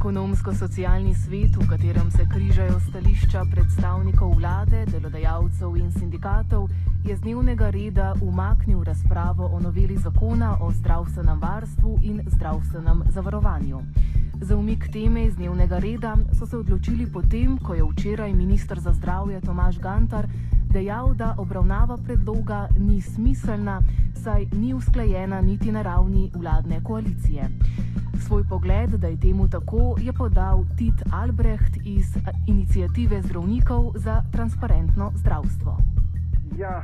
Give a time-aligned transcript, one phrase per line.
[0.00, 6.70] Ekonomsko-socialni svet, v katerem se križajo stališča predstavnikov vlade, delodajalcev in sindikatov,
[7.04, 13.82] je z dnevnega reda umaknil razpravo o noveli zakona o zdravstvenem varstvu in zdravstvenem zavarovanju.
[14.40, 18.96] Za umik teme iz dnevnega reda so se odločili potem, ko je včeraj ministr za
[18.96, 20.24] zdravje Tomaš Gantar
[20.72, 23.80] dejal, da obravnava predloga ni smiselna,
[24.14, 27.48] saj ni usklajena niti na ravni vladne koalicije.
[28.26, 32.16] Svoj pogled, da je temu tako, je podal Tit Albrecht iz
[32.46, 35.76] inicijative zdravnikov za transparentno zdravstvo.
[36.58, 36.82] Ja,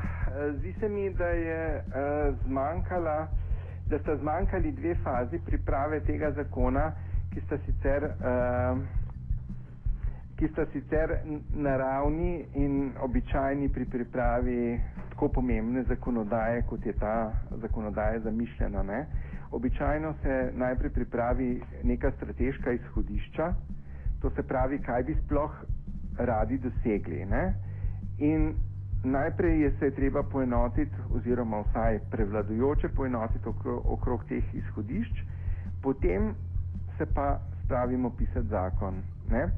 [0.58, 1.84] zdi se mi, da, je,
[2.46, 3.28] zmanjkala,
[3.90, 6.92] da sta zmanjkali dve fazi priprave tega zakona,
[7.34, 8.10] ki sta sicer,
[10.36, 11.20] ki sta sicer
[11.54, 18.82] naravni in običajni pri pripravi tako pomembne zakonodaje, kot je ta zakonodaja zamišljena.
[18.82, 19.06] Ne?
[19.50, 23.54] Običajno se najprej pripravi neka strateška izhodišča,
[24.20, 25.50] to se pravi, kaj bi sploh
[26.18, 27.24] radi dosegli.
[27.24, 27.54] Ne?
[28.18, 28.54] In
[29.04, 35.24] najprej je se treba poenotiti, oziroma vsaj prevladujoče poenotiti okrog, okrog teh izhodišč,
[35.82, 36.34] potem
[36.98, 39.00] se pa spravimo pisati zakon.
[39.30, 39.48] Ne?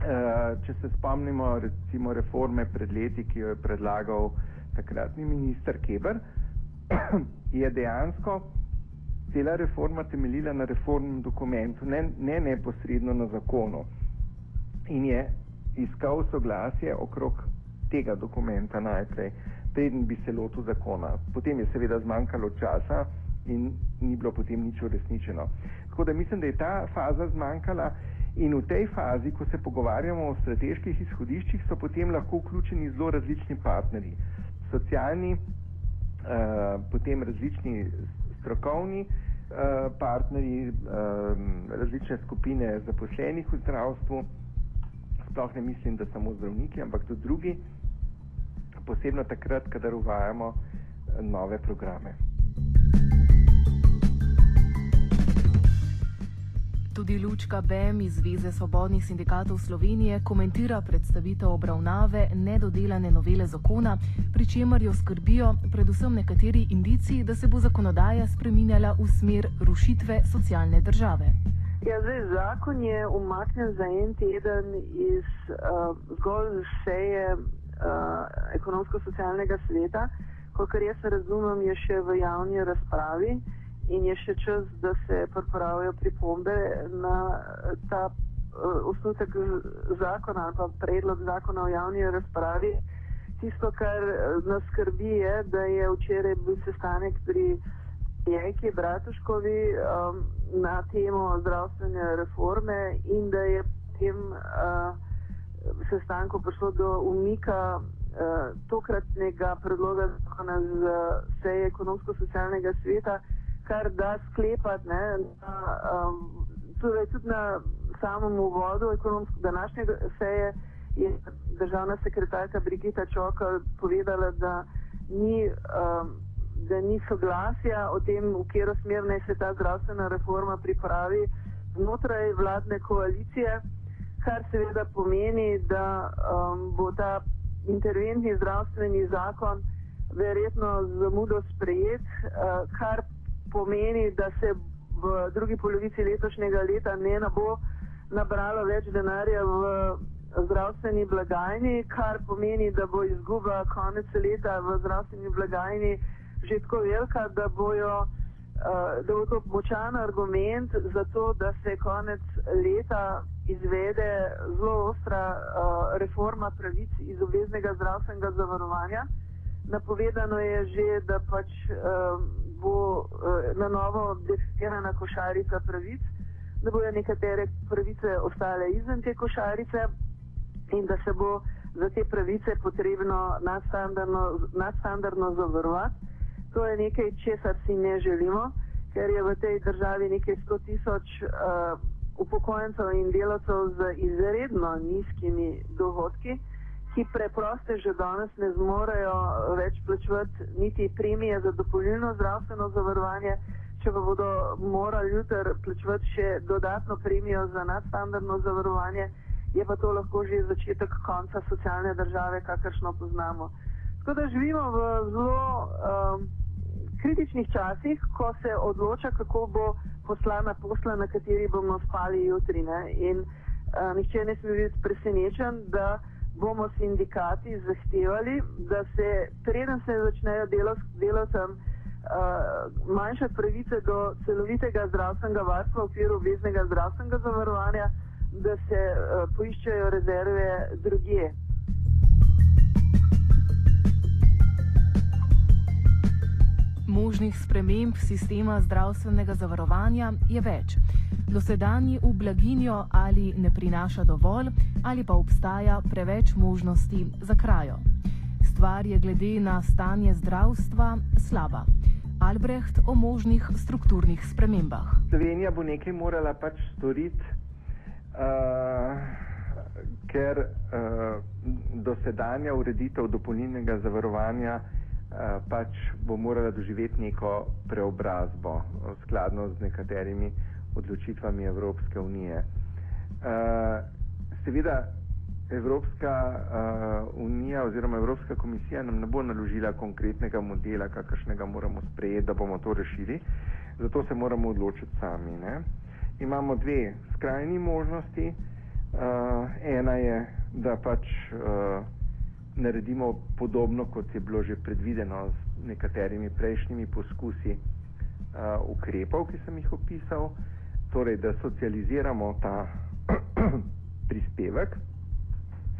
[0.00, 4.30] E, če se spomnimo recimo reforme pred leti, ki jo je predlagal
[4.74, 6.20] takratni minister Keber,
[7.60, 8.38] je dejansko
[9.32, 13.84] cela reforma temeljila na reformnem dokumentu, ne, ne neposredno na zakonu.
[14.88, 15.20] In je
[15.76, 17.44] iskal soglasje okrog
[17.90, 19.30] tega dokumenta najprej,
[19.74, 21.12] preden bi se lotil zakona.
[21.34, 23.04] Potem je seveda zmanjkalo časa
[23.46, 23.68] in
[24.00, 25.46] ni bilo potem nič uresničeno.
[25.90, 27.90] Tako da mislim, da je ta faza zmanjkala
[28.36, 33.10] in v tej fazi, ko se pogovarjamo o strateških izhodiščih, so potem lahko vključeni zelo
[33.10, 34.14] različni partnerji.
[34.70, 35.40] Socialni, uh,
[36.92, 37.86] potem različni
[38.40, 39.10] strokovni uh,
[39.98, 41.42] partnerji, uh,
[41.74, 44.22] različne skupine zaposlenih v zdravstvu,
[45.30, 47.56] sploh ne mislim, da samo zdravniki, ampak tudi drugi,
[48.86, 50.54] posebno takrat, kadar uvajamo
[51.20, 52.29] nove programe.
[56.94, 63.98] Tudi Lučka Bem iz Zveze svobodnih sindikatov Slovenije komentira predstavitev obravnave nedodelane novele zakona,
[64.34, 70.20] pri čemer jo skrbijo predvsem nekateri indici, da se bo zakonodaja spreminjala v smer rušitve
[70.32, 71.30] socialne države.
[71.86, 74.74] Ja, zdaj, zakon je umaknjen za en teden
[75.14, 77.40] iz uh, zgolj seje uh,
[78.54, 80.08] ekonomsko-socialnega sveta,
[80.52, 83.40] kolikor jaz razumem, je še v javni razpravi
[83.90, 86.56] in je še čas, da se pripravijo pripombe
[87.02, 87.16] na
[87.90, 88.14] ta uh,
[88.92, 89.34] osnutek
[89.98, 92.72] zakona ali pa predlog zakona o javni razpravi.
[93.40, 94.02] Tisto, kar
[94.44, 97.44] nas skrbi, je, da je včeraj bil sestanek pri
[98.26, 100.24] Jeki Bratuškovi um,
[100.62, 103.62] na temo zdravstvene reforme in da je
[103.98, 104.92] tem uh,
[105.90, 110.82] sestanku prišlo do umika uh, tokratnega predloga zakona z
[111.42, 113.20] seje ekonomsko-socialnega sveta,
[113.68, 115.54] kar da sklepati, ne, na,
[115.92, 116.46] um,
[116.80, 117.60] torej tudi na
[118.00, 118.86] samem uvodu
[119.40, 119.84] današnje
[120.18, 120.54] seje
[120.96, 121.18] je
[121.58, 124.64] državna sekretarka Brigita Čokal povedala, da
[125.10, 126.10] ni, um,
[126.68, 131.28] da ni soglasja o tem, v katero smer naj se ta zdravstvena reforma pripravi
[131.76, 133.60] znotraj vladne koalicije,
[134.24, 137.20] kar seveda pomeni, da um, bo ta
[137.68, 139.62] interventni zdravstveni zakon
[140.16, 143.02] verjetno zamudo sprejet, uh, kar
[143.52, 144.54] pomeni, da se
[145.02, 147.58] v drugi polovici letošnjega leta ne bo
[148.10, 149.60] nabralo več denarja v
[150.46, 155.98] zdravstveni blagajni, kar pomeni, da bo izguba konec leta v zdravstveni blagajni
[156.42, 161.76] že tako velika, da, bojo, uh, da bo to močan argument za to, da se
[161.76, 162.20] konec
[162.64, 164.12] leta izvede
[164.56, 169.04] zelo ostra uh, reforma pravic iz obveznega zdravstvenega zavarovanja.
[169.68, 173.06] Napovedano je že, da pač uh, bo uh,
[173.56, 176.00] na novo definirana košarica pravic,
[176.62, 179.86] da bodo nekatere pravice ostale izven te košarice
[180.72, 181.40] in da se bo
[181.74, 185.94] za te pravice potrebno nadstandardno, nadstandardno zavarovati.
[186.52, 188.50] To je nekaj, česar si ne želimo,
[188.92, 191.78] ker je v tej državi nekaj 100 tisoč uh,
[192.18, 196.38] upokojencev in delavcev z izredno nizkimi dohodki
[196.94, 199.14] ki preproste že danes ne zmorejo
[199.56, 203.36] več plačevati niti premije za dopolnilno zdravstveno zavarovanje,
[203.82, 204.28] če pa bodo
[204.58, 209.10] morali jutr plačevati še dodatno premijo za nadstandardno zavarovanje,
[209.54, 213.50] je pa to lahko že začetek konca socialne države, kakršno poznamo.
[214.00, 214.78] Tako da živimo v
[215.10, 216.28] zelo um,
[217.02, 219.74] kritičnih časih, ko se odloča, kako bo
[220.06, 222.62] poslana posla, na kateri bomo spali jutri.
[222.62, 222.80] Ne?
[222.92, 225.98] In uh, nihče ne sme biti presenečen, da
[226.40, 228.40] bomo sindikati zahtevali,
[228.70, 229.08] da se
[229.44, 230.46] preden se začnejo
[231.00, 231.58] delovcem uh,
[232.96, 237.90] manjše pravice do celovitega zdravstvenega varstva v okviru obveznega zdravstvenega zavarovanja,
[238.32, 240.48] da se uh, poiščejo rezerve
[240.86, 241.32] drugje.
[246.90, 250.72] Možnih sprememb sistema zdravstvenega zavarovanja je več.
[251.30, 254.50] Dosedanji v blaginjo ali ne prinaša dovolj,
[254.82, 257.76] ali pa obstaja preveč možnosti za krajo.
[258.42, 260.96] Stvar je glede na stanje zdravstva
[261.28, 261.62] slaba.
[262.20, 264.90] Albrecht o možnih strukturnih spremembah.
[265.14, 267.22] Slovenija bo nekaj morala pač storiti,
[268.18, 268.98] uh,
[270.10, 271.22] ker uh,
[271.86, 274.79] dosedanja ureditev dopolnilnega zavarovanja Eh,
[275.48, 275.68] pač
[276.00, 277.30] bo morala doživeti neko
[277.66, 278.60] preobrazbo
[279.02, 280.32] skladno z nekaterimi
[280.76, 282.44] odločitvami Evropske unije.
[283.20, 283.82] Eh,
[284.44, 284.86] seveda
[285.50, 286.42] Evropska eh,
[287.14, 292.58] unija oziroma Evropska komisija nam ne bo naložila konkretnega modela, kakršnega moramo sprejeti, da bomo
[292.58, 293.20] to rešili,
[293.78, 295.30] zato se moramo odločiti sami.
[295.32, 295.60] Ne?
[296.20, 298.32] Imamo dve skrajni možnosti.
[299.64, 300.16] Ena je,
[300.54, 301.06] da pač
[302.56, 309.58] naredimo podobno, kot je bilo že predvideno z nekaterimi prejšnjimi poskusi uh, ukrepov, ki sem
[309.58, 310.30] jih opisal,
[310.92, 312.66] torej da socializiramo ta
[314.08, 314.76] prispevek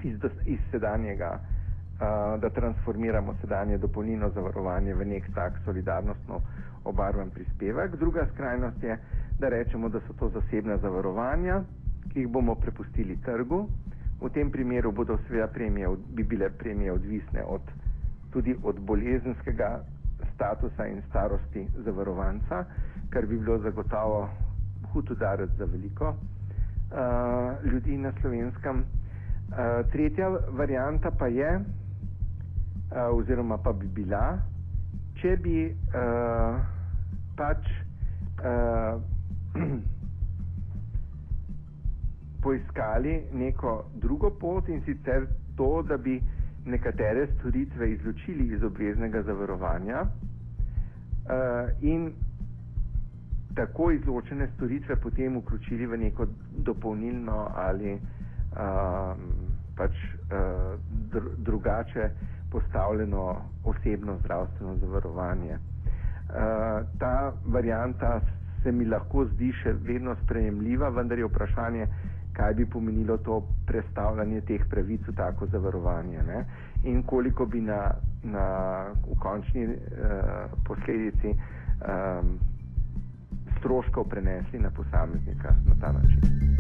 [0.03, 6.41] iz, do, iz sedanjega, uh, da transformiramo sedanje dopolnilno zavarovanje v nek tak solidarnostno
[6.85, 7.97] obarvan prispevek.
[7.97, 8.99] Druga skrajnost je,
[9.39, 11.63] da rečemo, da so to zasebna zavarovanja,
[12.13, 13.67] ki jih bomo prepustili trgu.
[14.21, 17.63] V tem primeru bodo seveda premije, bi bile premije odvisne od,
[18.33, 19.81] tudi od bolezenskega
[20.35, 22.65] statusa in starosti zavarovanca,
[23.11, 24.29] kar bi bilo zagotovo
[24.93, 28.85] hud udarec za veliko uh, ljudi na slovenskem.
[29.51, 31.65] Uh, tretja varijanta pa je, uh,
[33.19, 34.39] oziroma pa bi bila,
[35.21, 36.61] če bi uh,
[37.37, 37.67] pač
[38.45, 39.01] uh,
[42.43, 45.27] poiskali neko drugo pot in sicer
[45.57, 46.21] to, da bi
[46.65, 50.09] nekatere storitve izločili iz obveznega zavarovanja uh,
[51.81, 52.13] in
[53.55, 56.27] tako izločene storitve potem vključili v neko
[56.57, 58.01] dopolnilno ali uh,
[59.77, 60.81] pač uh,
[61.13, 62.11] dr drugače
[62.51, 65.55] postavljeno osebno zdravstveno zavarovanje.
[65.55, 66.37] Uh,
[66.99, 68.21] ta varijanta
[68.63, 71.87] se mi lahko zdi še vedno sprejemljiva, vendar je vprašanje,
[72.33, 76.45] kaj bi pomenilo to predstavljanje teh pravic v tako zavarovanje ne?
[76.85, 78.47] in koliko bi na, na
[79.07, 79.75] v končni uh,
[80.65, 82.39] posledici um,
[83.59, 86.51] stroškov prenesli na posameznika na ta način.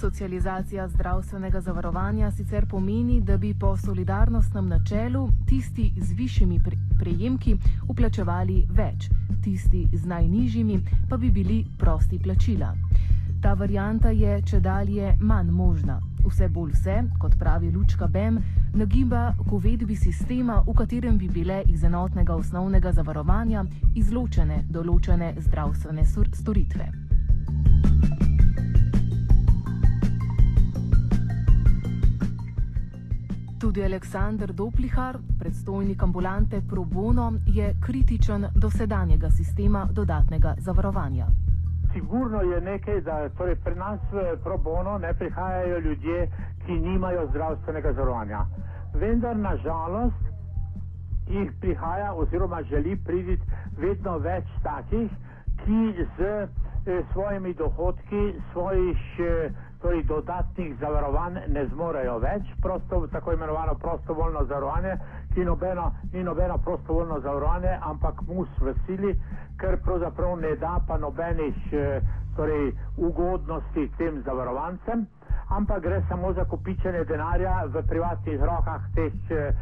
[0.00, 6.60] Socializacija zdravstvenega zavarovanja sicer pomeni, da bi po solidarnostnem načelu tisti z višjimi
[6.98, 7.56] prejemki
[7.88, 9.10] uplačevali več,
[9.42, 12.74] tisti z najnižjimi pa bi bili prosti plačila.
[13.42, 16.00] Ta varijanta je če dalje manj možna.
[16.26, 18.38] Vse bolj se, kot pravi Lučka Bem,
[18.74, 26.04] nagiba k uvedbi sistema, v katerem bi bile iz enotnega osnovnega zavarovanja izločene določene zdravstvene
[26.32, 26.99] storitve.
[33.70, 41.26] Tudi Aleksandr Doplihar, predstojnik ambulante Pro Bono, je kritičen do sedanjega sistema dodatnega zavarovanja.
[41.92, 46.26] Sigurno je nekaj, da torej pri nas v Pro Bono ne prihajajo ljudje,
[46.66, 48.42] ki nimajo zdravstvenega zavarovanja.
[48.94, 50.18] Vendar nažalost
[51.28, 53.46] jih prihaja oziroma želi priditi
[53.78, 55.10] vedno več takih,
[55.62, 59.50] ki z eh, svojimi dohodki, svojih eh,
[59.82, 64.96] torej dodatnih zavarovanj ne zmorejo več, prosto, tako imenovano prostovoljno zavarovanje,
[65.34, 69.14] ki nobeno, ni nobeno prostovoljno zavarovanje, ampak mus v sili,
[69.60, 72.00] ker pravzaprav ne da pa nobenih eh,
[72.36, 75.06] torej, ugodnosti tem zavarovancem,
[75.50, 79.54] ampak gre samo za kopičenje denarja v privatnih rokah teh eh,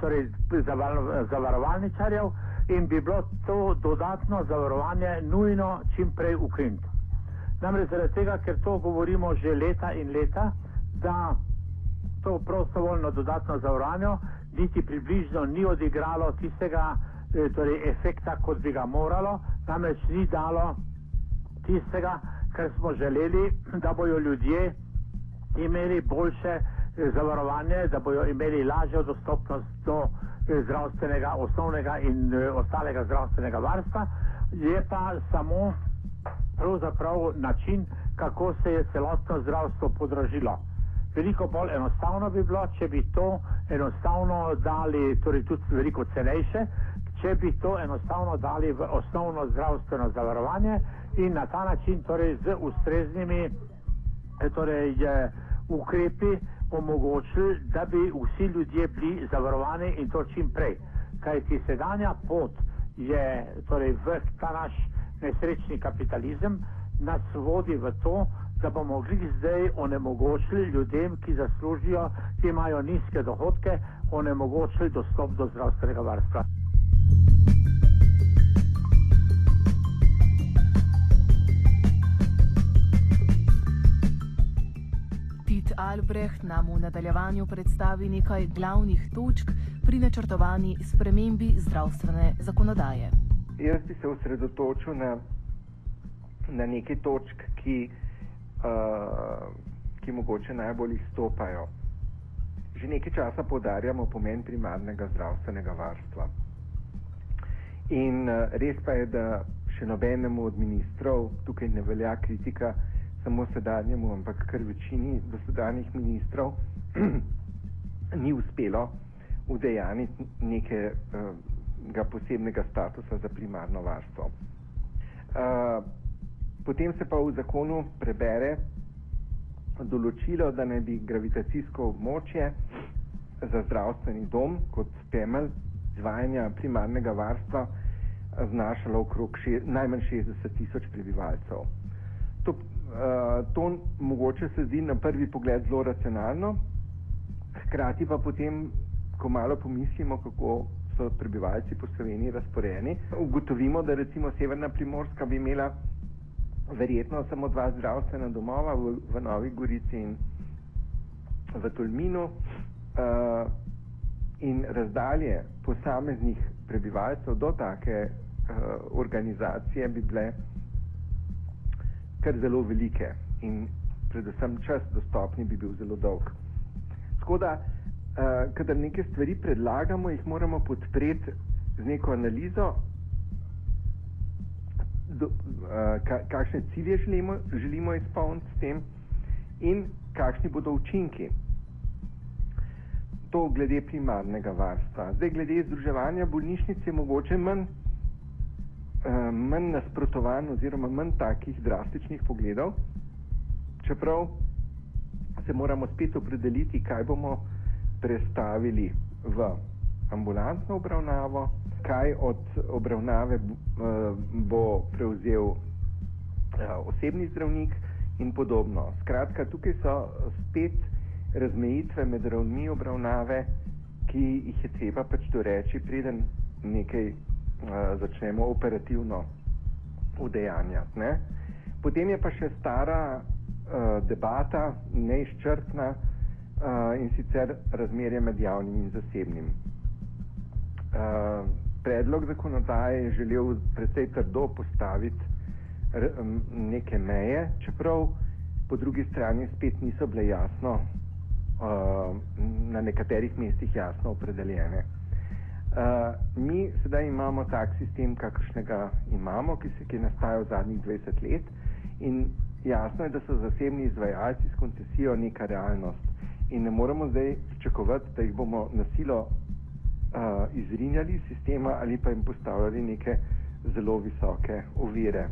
[0.00, 0.26] torej,
[1.30, 2.32] zavarovalničarjev
[2.68, 6.91] in bi bilo to dodatno zavarovanje nujno čim prej ukiniti.
[7.62, 10.52] Namreč zaradi tega, ker to govorimo že leta in leta,
[10.94, 11.34] da
[12.22, 14.16] to prostovoljno dodatno zavarovanje
[14.52, 16.96] niti približno ni odigralo tistega
[17.34, 20.74] eh, torej efekta, kot bi ga moralo, namreč ni dalo
[21.66, 22.18] tistega,
[22.52, 24.74] kar smo želeli, da bojo ljudje
[25.58, 26.58] imeli boljše
[27.14, 30.02] zavarovanje, da bodo imeli lažjo dostopnost do
[30.64, 34.06] zdravstvenega, osnovnega in ostalega zdravstvenega varstva,
[34.52, 35.72] je pa samo
[36.62, 40.58] pravzaprav način, kako se je celotno zdravstvo podražilo.
[41.14, 43.26] Veliko bolj enostavno bi bilo, če bi to
[43.70, 46.62] enostavno dali, torej tudi veliko cenejše,
[47.20, 50.78] če bi to enostavno dali v osnovno zdravstveno zavarovanje
[51.16, 53.50] in na ta način torej z ustreznimi
[54.50, 54.94] torej,
[55.70, 56.32] ukrepi
[56.72, 60.78] omogočili, da bi vsi ljudje bili zavarovani in to čim prej.
[61.20, 62.50] Kaj ti sedanja pot
[62.96, 63.26] je
[63.68, 64.08] torej v
[64.40, 64.72] ta naš
[65.22, 66.60] nesrečni kapitalizem,
[67.00, 68.26] nas vodi v to,
[68.62, 72.10] da bomo mogli zdaj onemogočili ljudem, ki zaslužijo,
[72.40, 73.78] ki imajo nizke dohodke,
[74.10, 76.44] onemogočili dostop do zdravstvenega varstva.
[85.76, 89.50] Albrecht nam v nadaljevanju predstavi nekaj glavnih točk
[89.82, 93.31] pri načrtovani spremembi zdravstvene zakonodaje.
[93.62, 95.16] Jaz bi se osredotočil na,
[96.48, 97.90] na nekaj točk, ki,
[98.64, 99.44] uh,
[100.00, 101.68] ki mogoče najbolj izstopajo.
[102.74, 106.26] Že nekaj časa podarjamo pomen primarnega zdravstvenega varstva.
[107.90, 109.44] In uh, res pa je, da
[109.78, 112.74] še nobenemu od ministrov tukaj ne velja kritika,
[113.22, 116.56] samo sedanjemu, ampak kar večini dosedanjih ministrov
[118.22, 118.88] ni uspelo
[119.48, 120.90] udejaniti nekega
[122.10, 124.24] posebnega statusa za primarno varstvo.
[124.24, 125.84] Uh,
[126.64, 128.56] potem se pa v zakonu prebere
[129.82, 132.52] določilo, da naj bi gravitacijsko območje
[133.42, 135.48] za zdravstveni dom kot temelj
[135.96, 137.66] izvajanja primarnega varstva
[138.50, 141.64] znašalo okrog še, najmanj 60 tisoč prebivalcev.
[142.44, 143.66] To uh, to
[144.00, 146.54] mogoče se zdi na prvi pogled zelo racionalno,
[147.64, 148.70] hkrati pa potem,
[149.18, 155.36] ko malo pomislimo, kako so prebivalci po Sloveniji razporejeni, ugotovimo, da recimo Severna Primorska bi
[155.36, 155.72] imela
[156.72, 160.16] verjetno samo dva zdravstvena domova v, v Novi Gorici in
[161.54, 163.50] v Tolminu uh,
[164.40, 165.34] in razdalje
[165.64, 168.56] posameznih prebivalcev do take uh,
[168.90, 170.32] organizacije bi bile
[172.20, 173.68] kar zelo velike in
[174.08, 176.30] predvsem čas dostopni bi bil zelo dolg.
[177.20, 177.52] Tako da,
[178.16, 181.32] uh, kadar neke stvari predlagamo, jih moramo podpreti
[181.78, 182.74] z neko analizo,
[185.08, 188.82] do, uh, ka, kakšne cilje želimo, želimo izpolniti s tem
[189.60, 191.28] in kakšni bodo učinki.
[193.30, 195.12] To glede primarnega varstva.
[195.12, 202.72] Zdaj, glede združevanja bolnišnic je mogoče manj uh, manj nasprotovanj oziroma manj takih drastičnih pogledov,
[203.86, 204.28] čeprav
[205.46, 207.40] se moramo spet opredeliti, kaj bomo
[208.02, 208.90] prestavili
[209.24, 209.48] v
[210.12, 211.46] ambulantno obravnavo,
[211.82, 213.38] kaj od obravnave
[214.52, 215.56] bo prevzel uh,
[216.86, 217.74] osebni zdravnik
[218.18, 218.92] in podobno.
[219.00, 219.96] Skratka, tukaj so
[220.38, 220.76] spet
[221.34, 223.44] razmejitve med ravni obravnave,
[224.10, 226.22] ki jih je treba pač doreči, preden
[226.62, 227.12] nekaj
[227.62, 229.24] Eh, začnemo operativno
[230.18, 230.98] udejanjati.
[230.98, 231.20] Ne?
[231.82, 235.86] Potem je pa še stara uh, debata, neizčrpna
[237.00, 239.44] in sicer razmerje med javnim in zasebnim.
[239.44, 239.50] Uh,
[241.82, 245.24] predlog zakonodaje je želel precej trdo postaviti
[246.54, 248.08] neke meje, čeprav
[248.68, 252.16] po drugi strani spet niso bile jasno, uh,
[252.70, 254.84] na nekaterih mestih jasno opredeljene.
[255.72, 255.78] Uh,
[256.36, 261.42] mi sedaj imamo tak sistem, kakršnega imamo, ki se je nastajal zadnjih 20 let
[262.00, 262.26] in
[262.64, 266.11] jasno je, da so zasebni izvajalci s koncesijo neka realnost
[266.52, 269.28] in ne moremo zdaj pričakovati, da jih bomo nasilo uh,
[270.54, 273.16] izrinjali iz sistema ali pa jim postavljali neke
[273.74, 275.28] zelo visoke ovire.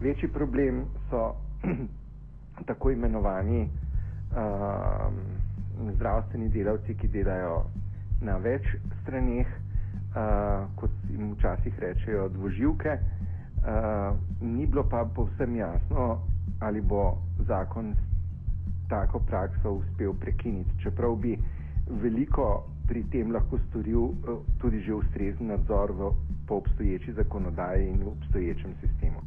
[0.00, 1.34] Večji problem so
[2.66, 5.12] tako imenovani uh,
[5.94, 7.62] zdravstveni delavci, ki delajo
[8.20, 8.66] na več
[9.02, 12.98] straneh, uh, kot jim včasih rečejo, dvoživke.
[13.60, 16.18] Uh, ni bilo pa povsem jasno,
[16.60, 17.16] ali bo
[17.48, 17.94] zakon
[18.90, 21.38] tako prakso uspel prekiniti, čeprav bi
[22.02, 26.10] veliko pri tem lahko storil uh, tudi že ustrezen nadzor v,
[26.46, 29.22] po obstoječi zakonodaji in v obstoječem sistemu.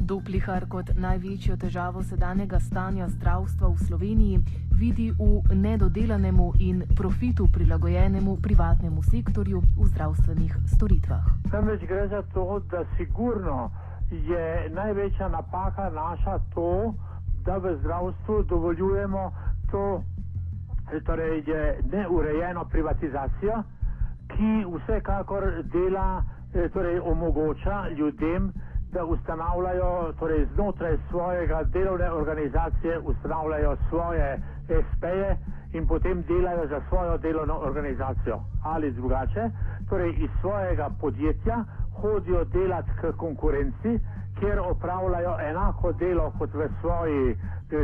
[0.00, 4.38] Doplihar kot največjo težavo sedanjega stanja zdravstva v Sloveniji
[4.78, 11.24] vidi v nedodelanemu in profitu prilagojenemu privatnemu sektorju v zdravstvenih storitvah.
[11.52, 13.70] Namreč gre za to, da sigurno
[14.10, 16.94] je največja napaka naša to,
[17.44, 19.32] da v zdravstvu dovoljujemo
[19.70, 20.02] to,
[21.06, 23.62] torej je neurejeno privatizacijo,
[24.28, 26.24] ki vsekakor dela,
[26.72, 28.52] torej omogoča ljudem,
[28.92, 35.36] da ustanavljajo, torej znotraj svojega delovne organizacije ustanavljajo svoje SP-je
[35.72, 38.40] in potem delajo za svojo delovno organizacijo.
[38.64, 39.50] Ali drugače,
[39.88, 41.64] torej iz svojega podjetja
[42.00, 43.98] hodijo delati k konkurenci,
[44.38, 47.36] kjer opravljajo enako delo kot v svoji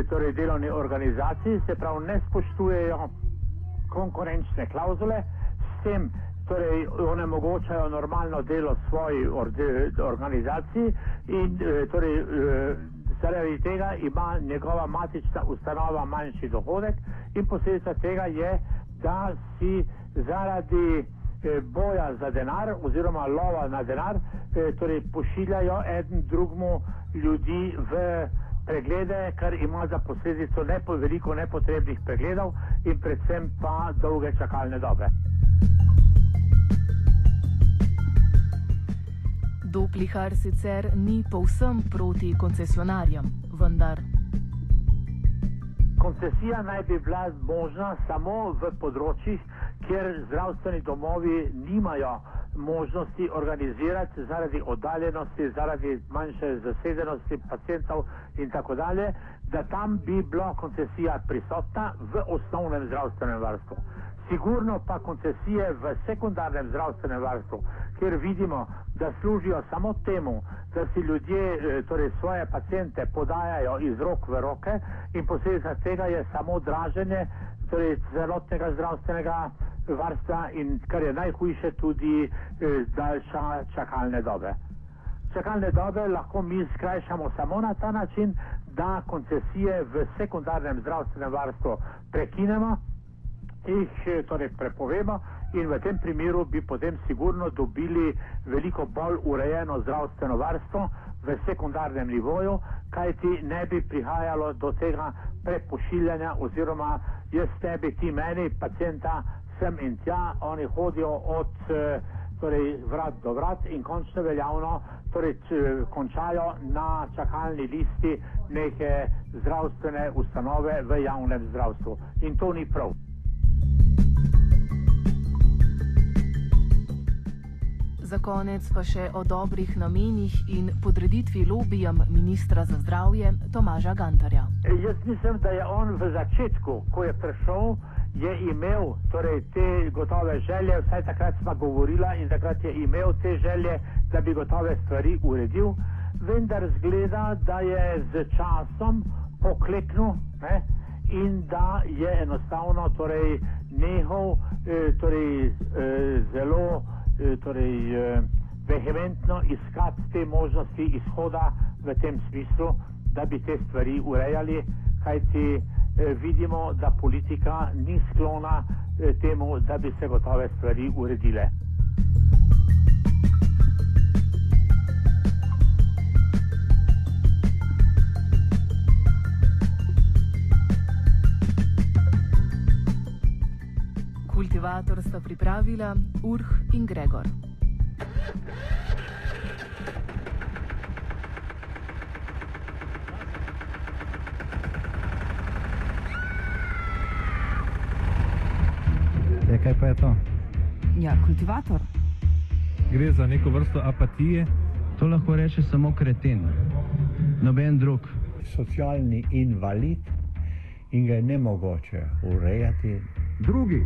[0.09, 3.09] torej delovni organizaciji, se pravi ne spoštujejo
[3.89, 5.23] konkurenčne klauzule,
[5.59, 6.11] s tem
[6.47, 9.27] torej onemogočajo normalno delo svoji
[10.01, 10.93] organizaciji
[11.27, 11.59] in
[11.91, 12.25] torej
[13.21, 16.95] zaradi tega ima njegova matična ustanova manjši dohodek
[17.35, 18.59] in posledica tega je,
[19.03, 19.85] da si
[20.15, 21.05] zaradi
[21.63, 24.15] boja za denar oziroma lova na denar,
[24.79, 26.81] torej pošiljajo eden drugmu
[27.13, 28.27] ljudi v
[28.65, 32.53] preglede, kar ima za posledico nepo veliko nepotrebnih pregledov
[32.85, 35.07] in predvsem pa dolge čakalne dobe.
[39.71, 43.99] Doplihar sicer ni povsem proti koncesionarjem, vendar.
[45.99, 49.37] Koncesija naj bi bila možna samo v področjih,
[49.85, 51.35] kjer zdravstveni domovi
[51.67, 52.15] nimajo
[52.55, 58.05] možnosti organizirati zaradi oddaljenosti, zaradi manjše zasedenosti pacijentov
[58.37, 59.13] in tako dalje,
[59.51, 63.77] da tam bi bila koncesija prisotna v osnovnem zdravstvenem varstvu.
[64.29, 67.63] Sigurno pa koncesije v sekundarnem zdravstvenem varstvu,
[67.99, 70.41] kjer vidimo, da služijo samo temu,
[70.75, 71.57] da si ljudje
[71.87, 74.79] torej svoje pacijente podajajo iz rok v roke
[75.13, 77.25] in posledica tega je samo draženje
[77.69, 79.49] torej celotnega zdravstvenega
[79.87, 82.29] varstva in kar je najhujše tudi
[82.95, 83.43] daljša
[83.75, 84.53] čakalne dobe.
[85.33, 88.33] Čakalne dobe lahko mi skrajšamo samo na ta način,
[88.73, 91.77] da koncesije v sekundarnem zdravstvenem varstvu
[92.11, 92.77] prekinemo,
[93.67, 95.19] jih torej prepovemo
[95.53, 98.13] in v tem primeru bi potem sigurno dobili
[98.45, 100.89] veliko bolj urejeno zdravstveno varstvo
[101.23, 105.11] v sekundarnem nivoju, kajti ne bi prihajalo do tega
[105.43, 106.99] prepošiljanja oziroma
[107.31, 109.23] jaz tebi, ti meni, pacijenta
[109.59, 111.51] sem in tja, oni hodijo od
[112.39, 114.81] torej, vrat do vrat in končno veljavno
[115.13, 115.35] torej,
[115.89, 121.97] končajo na čakalni listi neke zdravstvene ustanove v javnem zdravstvu.
[122.21, 123.08] In to ni prav.
[128.09, 134.47] Za konec pa še o dobrih namenih in podreditvi lobijem ministra za zdravje Tomaža Gantarja.
[134.65, 137.77] Jaz mislim, da je on v začetku, ko je prišel,
[138.17, 143.37] je imel torej, te gotove želje, vsaj takrat smo govorila in takrat je imel te
[143.37, 143.77] želje,
[144.11, 145.75] da bi gotove stvari uredil,
[146.21, 149.03] vendar zgleda, da je z časom
[149.41, 150.63] pokleknil ne,
[151.13, 153.37] in da je enostavno torej,
[153.69, 154.33] nehal
[154.65, 156.81] eh, torej, eh, zelo
[157.43, 157.95] torej,
[158.67, 161.51] vehementno iskati te možnosti izhoda
[161.83, 162.75] v tem smislu,
[163.13, 164.63] da bi te stvari urejali,
[165.03, 165.61] kajti
[166.21, 168.63] vidimo, da politika ni sklona
[169.21, 171.49] temu, da bi se gotove stvari uredile.
[184.59, 187.23] Kultivator sta pripravila Urh in Gregor.
[199.47, 200.15] E, kaj pa je to?
[200.99, 201.79] Ja, kultivator.
[202.91, 204.45] Gre za neko vrsto apatije.
[204.99, 206.43] To lahko reče samo kreten,
[207.41, 207.99] noben drug.
[208.43, 210.03] Socialni invalid
[210.91, 212.99] in ga je nemogoče urejati.
[213.39, 213.85] Drugi